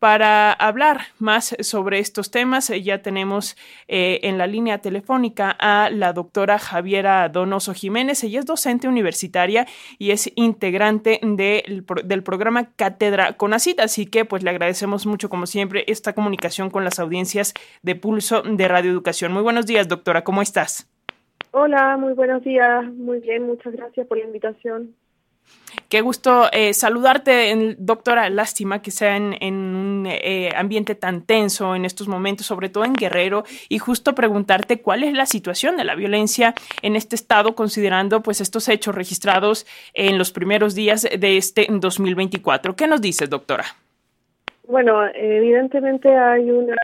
[0.00, 3.56] para hablar más sobre estos temas, eh, ya tenemos
[3.86, 8.24] eh, en la línea telefónica a la doctora Javiera Donoso Jiménez.
[8.24, 9.66] Ella es docente universitaria
[9.98, 13.84] y es integrante del programa Cátedra Conacita.
[13.84, 18.42] Así que, pues, le agradecemos mucho, como siempre, esta comunicación con las audiencias de Pulso
[18.42, 19.34] de Radio Educación.
[19.34, 20.24] Muy buenos días, doctora.
[20.24, 20.88] ¿Cómo estás?
[21.50, 22.86] Hola, muy buenos días.
[22.94, 24.94] Muy bien, muchas gracias por la invitación.
[25.88, 28.30] Qué gusto eh, saludarte, doctora.
[28.30, 32.92] Lástima que sea en, un eh, ambiente tan tenso en estos momentos, sobre todo en
[32.92, 38.22] Guerrero, y justo preguntarte cuál es la situación de la violencia en este estado, considerando
[38.22, 42.76] pues estos hechos registrados en los primeros días de este 2024.
[42.76, 43.64] ¿Qué nos dices, doctora?
[44.68, 46.76] Bueno, evidentemente hay una,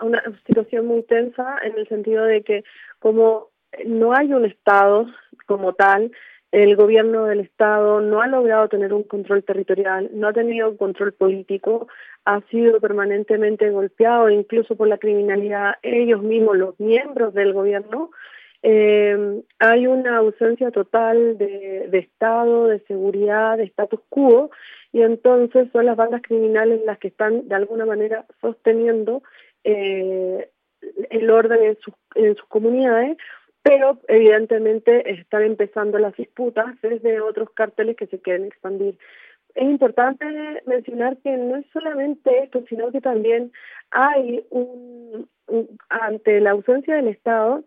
[0.00, 2.64] una situación muy tensa en el sentido de que
[2.98, 3.48] como
[3.84, 5.06] no hay un Estado
[5.44, 6.10] como tal,
[6.50, 11.12] el gobierno del Estado no ha logrado tener un control territorial, no ha tenido control
[11.12, 11.88] político,
[12.24, 18.10] ha sido permanentemente golpeado incluso por la criminalidad ellos mismos, los miembros del gobierno.
[18.62, 24.50] Eh, hay una ausencia total de, de Estado, de seguridad, de status quo,
[24.92, 29.22] y entonces son las bandas criminales las que están de alguna manera sosteniendo
[29.64, 30.48] eh,
[31.10, 31.78] el orden en,
[32.14, 33.18] en sus comunidades
[33.62, 38.98] pero evidentemente están empezando las disputas desde otros carteles que se quieren expandir.
[39.54, 40.24] Es importante
[40.66, 43.52] mencionar que no es solamente esto, sino que también
[43.90, 45.28] hay un,
[45.88, 47.64] ante la ausencia del Estado,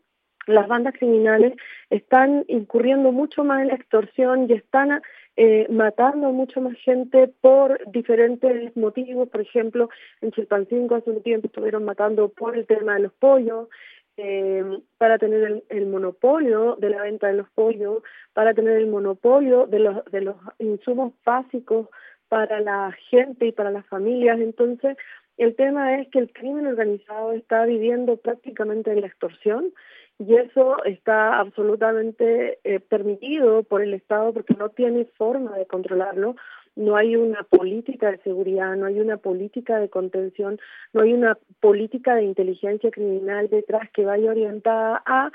[0.48, 1.53] las bandas criminales
[1.89, 5.02] están incurriendo mucho más en la extorsión y están
[5.38, 9.30] eh, matando mucho más gente por diferentes motivos.
[9.30, 9.89] Por ejemplo,
[10.22, 13.70] en Chilpancingo hace un tiempo estuvieron matando por el tema de los pollos,
[14.17, 14.64] eh,
[14.98, 19.80] para tener el, monopolio de la venta de los pollos, para tener el monopolio de
[19.80, 21.88] los, de los insumos básicos
[22.28, 24.39] para la gente y para las familias.
[24.39, 24.98] Entonces,
[25.38, 29.73] el tema es que el crimen organizado está viviendo prácticamente en la extorsión
[30.20, 36.36] y eso está absolutamente eh, permitido por el Estado porque no tiene forma de controlarlo
[36.76, 40.59] no hay una política de seguridad, no hay una política de contención,
[40.93, 45.32] no hay una política de inteligencia criminal detrás que vaya orientada a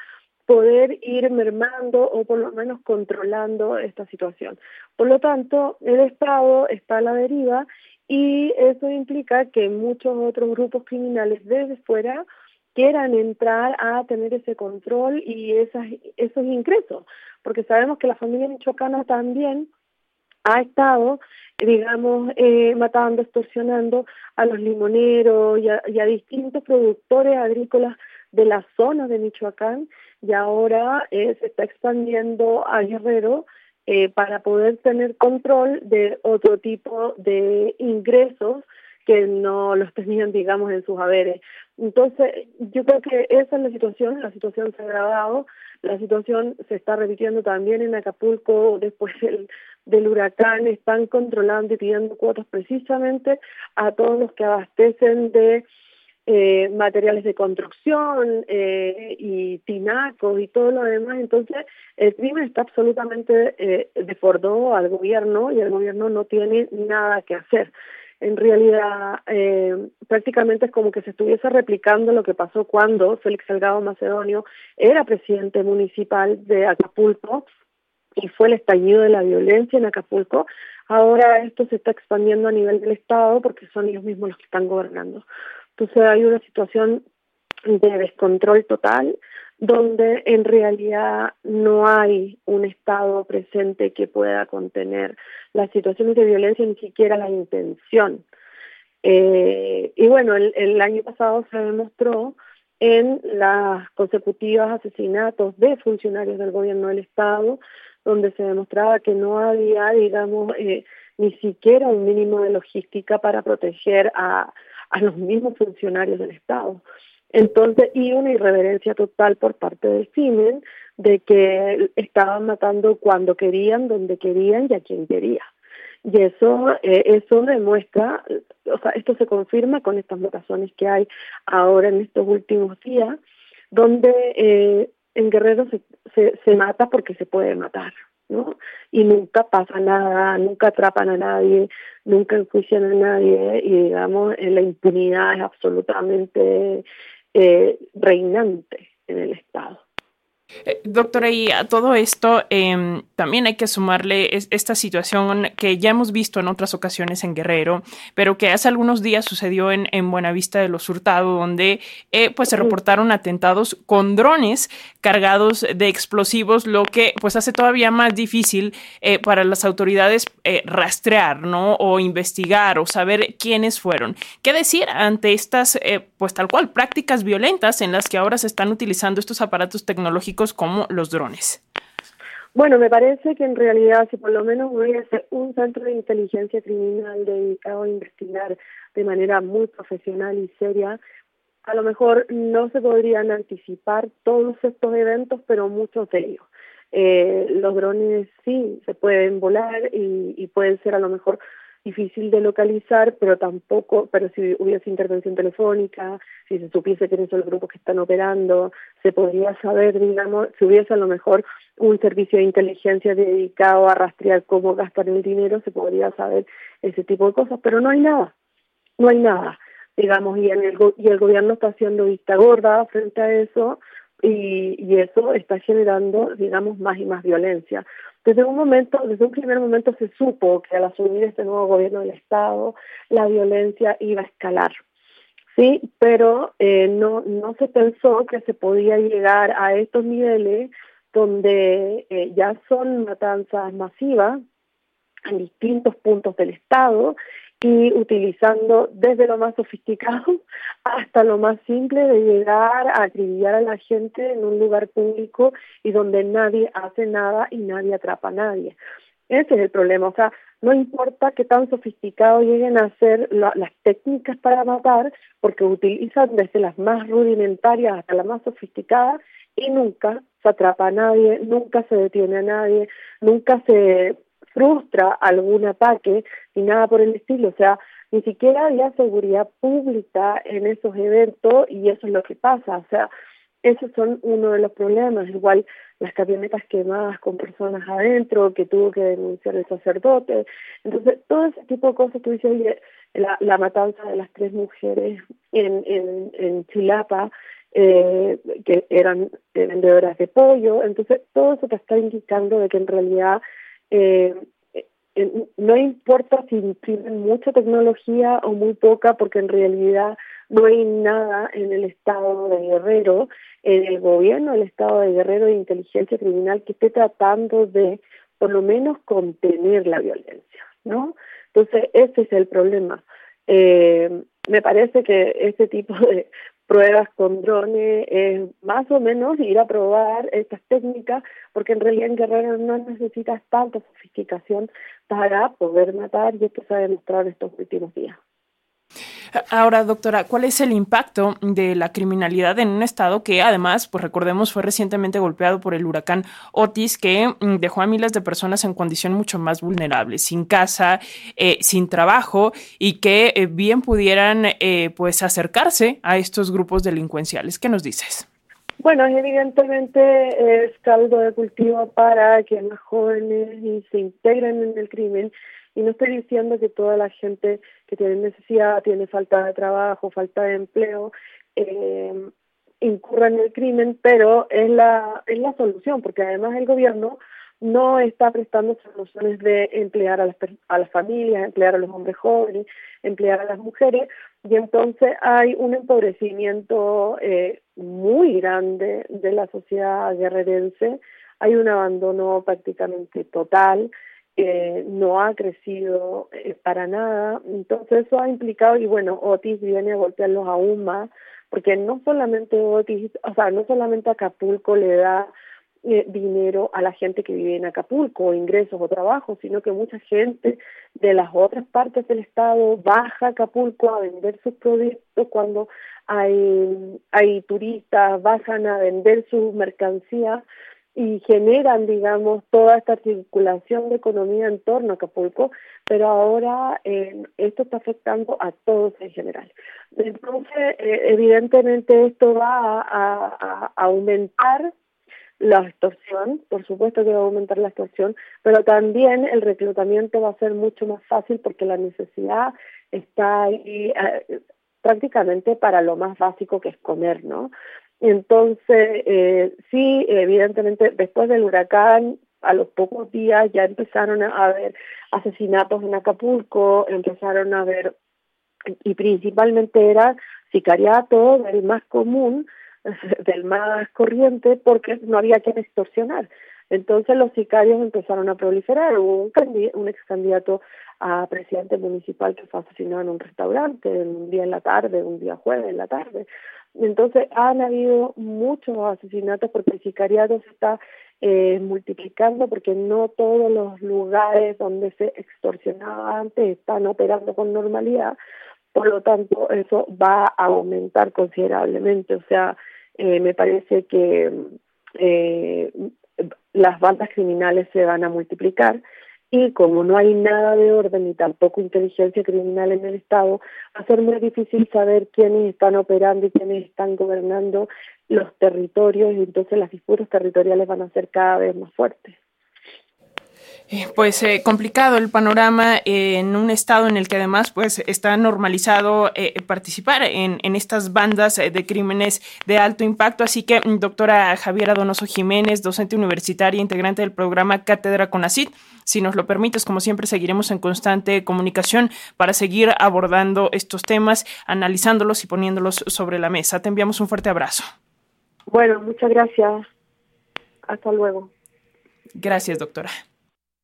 [0.47, 4.59] poder ir mermando o por lo menos controlando esta situación.
[4.97, 7.67] Por lo tanto, el Estado está a la deriva
[8.09, 12.25] y eso implica que muchos otros grupos criminales desde fuera
[12.75, 15.87] quieran entrar a tener ese control y esas,
[16.17, 17.05] esos ingresos,
[17.43, 19.69] porque sabemos que la familia michoacana también
[20.47, 21.19] ha estado,
[21.59, 27.97] digamos, eh, matando, extorsionando a los limoneros y a, distintos productores agrícolas
[28.31, 29.89] de la zona de Michoacán
[30.23, 33.47] y ahora eh, se está expandiendo a Guerrero
[33.87, 38.63] eh, para poder tener control de otro tipo de ingresos
[39.05, 41.41] que no los tenían, digamos, en sus haberes.
[41.79, 45.47] Entonces, yo creo que esa es la situación, la situación se ha agravado,
[45.83, 49.49] la situación se está repitiendo también en Acapulco después del,
[49.87, 53.41] del huracán, están controlando y pidiendo cuotas precisamente
[53.77, 55.65] a todos los que abastecen de
[56.27, 61.19] eh, materiales de construcción eh, y tinacos y todo lo demás.
[61.21, 61.65] Entonces,
[61.97, 67.37] el crimen está absolutamente eh, desbordó al gobierno y el gobierno no tiene nada que
[67.37, 67.73] hacer
[68.21, 73.45] en realidad eh, prácticamente es como que se estuviese replicando lo que pasó cuando Félix
[73.47, 74.45] Salgado Macedonio
[74.77, 77.47] era presidente municipal de Acapulco
[78.17, 80.47] y fue el estallido de la violencia en Acapulco.
[80.89, 84.45] Ahora esto se está expandiendo a nivel del Estado porque son ellos mismos los que
[84.45, 85.25] están gobernando.
[85.71, 87.05] Entonces hay una situación
[87.65, 89.17] de descontrol total
[89.59, 95.17] donde en realidad no hay un Estado presente que pueda contener
[95.53, 98.25] las situaciones de violencia, ni siquiera la intención.
[99.03, 102.35] Eh, y bueno, el, el año pasado se demostró
[102.81, 107.59] en las consecutivas asesinatos de funcionarios del gobierno del Estado,
[108.07, 110.85] donde se demostraba que no había, digamos, eh,
[111.19, 114.55] ni siquiera un mínimo de logística para proteger a,
[115.01, 116.81] los mismos funcionarios del Estado.
[117.31, 120.63] Entonces, y una irreverencia total por parte del CIMEN
[120.97, 125.43] de que estaban matando cuando querían, donde querían y a quien quería.
[126.05, 128.25] Y eso, eh, eso demuestra,
[128.73, 131.09] o sea, esto se confirma con estas votaciones que hay
[131.45, 133.19] ahora en estos últimos días,
[133.73, 135.67] donde eh, en Guerrero
[136.15, 137.93] se, se, mata porque se puede matar.
[138.29, 138.57] ¿no?
[138.91, 141.69] Y nunca pasa nada, nunca atrapan a nadie,
[142.05, 146.85] nunca enjuician a nadie y digamos la impunidad es absolutamente
[147.35, 149.86] eh, reinante en el Estado.
[150.65, 155.91] Eh, doctora, y a todo esto em, también hay que sumarle esta situación que ya
[155.91, 157.83] hemos visto en otras ocasiones en Guerrero,
[158.15, 161.81] pero que hace algunos días sucedió en, Buenavista de los Hurtados, donde
[162.13, 164.71] eh, pues se reportaron atentados con drones
[165.01, 170.27] cargados de explosivos, lo que pues hace todavía más difícil eh, para las autoridades
[170.65, 171.75] rastrear, ¿no?
[171.81, 174.15] O investigar o saber quiénes fueron.
[174.43, 175.77] ¿Qué decir ante estas,
[176.19, 180.36] pues tal cual, prácticas violentas en las que ahora se están utilizando estos aparatos tecnológicos?
[180.55, 181.63] Como los drones?
[182.55, 186.63] Bueno, me parece que en realidad si por lo menos hubiese un centro de inteligencia
[186.63, 188.57] criminal dedicado a investigar
[188.95, 190.99] de manera muy profesional y seria,
[191.65, 196.47] a lo mejor no se podrían anticipar todos estos eventos, pero muchos de ellos.
[196.93, 201.39] Eh, los drones sí se pueden volar y, y pueden ser a lo mejor
[201.87, 206.19] difícil de localizar, pero tampoco, pero si hubiese intervención telefónica,
[206.49, 208.73] si se supiese quiénes son los grupos que están operando,
[209.05, 211.45] se podría saber, digamos, si hubiese a lo mejor
[211.79, 216.45] un servicio de inteligencia dedicado a rastrear cómo gastar el dinero, se podría saber
[216.83, 218.35] ese tipo de cosas, pero no hay nada,
[218.99, 219.57] no hay nada,
[219.97, 223.79] digamos, y, en el, y el gobierno está haciendo vista gorda frente a eso,
[224.23, 227.87] y, y eso está generando, digamos, más y más violencia.
[228.27, 232.01] Desde un momento, desde un primer momento se supo que al asumir este nuevo gobierno
[232.01, 232.75] del Estado,
[233.09, 234.73] la violencia iba a escalar.
[235.55, 240.73] Sí, pero eh, no, no se pensó que se podía llegar a estos niveles
[241.13, 244.41] donde eh, ya son matanzas masivas
[245.31, 247.15] en distintos puntos del Estado
[247.63, 250.25] y utilizando desde lo más sofisticado
[250.85, 255.53] hasta lo más simple de llegar a acribillar a la gente en un lugar público
[255.83, 258.77] y donde nadie hace nada y nadie atrapa a nadie.
[259.29, 260.33] Ese es el problema, o sea,
[260.63, 266.61] no importa qué tan sofisticado lleguen a ser las técnicas para matar, porque utilizan desde
[266.61, 269.21] las más rudimentarias hasta las más sofisticadas
[269.57, 272.89] y nunca se atrapa a nadie, nunca se detiene a nadie,
[273.21, 274.17] nunca se
[274.57, 276.25] frustra algún ataque
[276.55, 277.49] ni nada por el estilo.
[277.49, 277.79] O sea,
[278.11, 282.79] ni siquiera había seguridad pública en esos eventos y eso es lo que pasa.
[282.79, 283.11] O sea,
[283.63, 285.29] esos son uno de los problemas.
[285.29, 285.67] Igual
[286.01, 290.47] las camionetas quemadas con personas adentro que tuvo que denunciar el sacerdote.
[290.85, 292.79] Entonces, todo ese tipo de cosas, tú dices,
[293.13, 295.21] la, la matanza de las tres mujeres
[295.53, 297.31] en, en, en Chilapa,
[297.73, 300.83] eh, que eran vendedoras de pollo.
[300.83, 303.43] Entonces, todo eso te está indicando de que en realidad
[303.91, 304.35] eh,
[305.57, 310.19] no importa si imprimen mucha tecnología o muy poca, porque en realidad
[310.49, 313.29] no hay nada en el Estado de Guerrero,
[313.63, 318.01] en el gobierno del Estado de Guerrero de inteligencia criminal que esté tratando de,
[318.39, 321.17] por lo menos, contener la violencia, ¿no?
[321.55, 323.03] Entonces, ese es el problema.
[323.47, 326.29] Eh, me parece que este tipo de,
[326.67, 331.23] pruebas con drones, es más o menos ir a probar estas técnicas,
[331.53, 334.71] porque en realidad en Guerrero no necesitas tanta sofisticación
[335.07, 338.17] para poder matar y esto se ha demostrado estos últimos días.
[339.51, 344.03] Ahora, doctora, ¿cuál es el impacto de la criminalidad en un estado que además, pues
[344.03, 348.65] recordemos, fue recientemente golpeado por el huracán Otis, que mm, dejó a miles de personas
[348.65, 351.01] en condición mucho más vulnerable, sin casa,
[351.37, 357.59] eh, sin trabajo y que eh, bien pudieran eh, pues acercarse a estos grupos delincuenciales?
[357.59, 358.29] ¿Qué nos dices?
[358.79, 365.33] Bueno, evidentemente es caldo de cultivo para que más jóvenes se integren en el crimen
[365.77, 370.11] y no estoy diciendo que toda la gente que tiene necesidad, tiene falta de trabajo,
[370.11, 371.13] falta de empleo,
[371.55, 372.31] eh,
[372.81, 377.19] incurra en el crimen, pero es la, es la solución, porque además el gobierno
[377.61, 380.37] no está prestando soluciones de emplear a las,
[380.69, 382.67] a las familias, emplear a los hombres jóvenes,
[383.03, 384.09] emplear a las mujeres,
[384.45, 391.01] y entonces hay un empobrecimiento eh, muy grande de la sociedad guerrerense,
[391.39, 393.91] hay un abandono prácticamente total,
[394.37, 397.41] eh, no ha crecido eh, para nada.
[397.47, 401.11] Entonces eso ha implicado, y bueno, Otis viene a golpearlos aún más,
[401.49, 405.27] porque no solamente Otis, o sea, no solamente Acapulco le da
[405.85, 409.99] eh, dinero a la gente que vive en Acapulco, ingresos o trabajo, sino que mucha
[410.01, 410.59] gente
[410.95, 415.69] de las otras partes del estado baja a Acapulco a vender sus productos cuando
[416.07, 420.43] hay, hay turistas, bajan a vender sus mercancías
[420.97, 425.51] y generan, digamos, toda esta circulación de economía en torno a Acapulco,
[425.85, 429.53] pero ahora eh, esto está afectando a todos en general.
[429.95, 434.73] Entonces, eh, evidentemente esto va a, aumentar
[435.39, 440.31] la extorsión, por supuesto que va a aumentar la extorsión, pero también el reclutamiento va
[440.31, 442.55] a ser mucho más fácil porque la necesidad
[442.91, 444.41] está ahí eh,
[444.81, 447.51] prácticamente para lo más básico que es comer, ¿no?
[448.01, 454.75] Entonces, eh, sí, evidentemente, después del huracán, a los pocos días ya empezaron a haber
[455.11, 457.97] asesinatos en Acapulco, empezaron a haber,
[458.85, 460.17] y principalmente era
[460.53, 462.47] sicariato del más común,
[463.25, 466.29] del más corriente, porque no había quien extorsionar.
[466.71, 468.99] Entonces los sicarios empezaron a proliferar.
[468.99, 469.33] Hubo un,
[469.75, 470.61] un ex candidato
[471.01, 475.21] a presidente municipal que fue asesinado en un restaurante un día en la tarde, un
[475.21, 476.27] día jueves en la tarde.
[476.75, 480.79] Entonces han habido muchos asesinatos porque el sicariato se está
[481.21, 488.19] eh, multiplicando porque no todos los lugares donde se extorsionaba antes están operando con normalidad.
[488.73, 492.15] Por lo tanto, eso va a aumentar considerablemente.
[492.15, 492.57] O sea,
[492.99, 494.31] eh, me parece que
[494.99, 495.73] eh,
[496.53, 498.83] las bandas criminales se van a multiplicar
[499.31, 503.41] y como no hay nada de orden ni tampoco inteligencia criminal en el Estado,
[503.77, 507.69] va a ser muy difícil saber quiénes están operando y quiénes están gobernando
[508.09, 512.15] los territorios y entonces las disputas territoriales van a ser cada vez más fuertes.
[513.69, 518.17] Eh, pues eh, complicado el panorama en un estado en el que además pues está
[518.17, 523.25] normalizado eh, participar en, en, estas bandas de crímenes de alto impacto.
[523.25, 529.17] Así que, doctora Javiera Donoso Jiménez, docente universitaria, integrante del programa Cátedra CONACIT, si nos
[529.17, 535.27] lo permites, como siempre, seguiremos en constante comunicación para seguir abordando estos temas, analizándolos y
[535.27, 536.63] poniéndolos sobre la mesa.
[536.63, 537.65] Te enviamos un fuerte abrazo.
[538.47, 539.67] Bueno, muchas gracias.
[540.69, 541.31] Hasta luego.
[542.15, 542.91] Gracias, doctora.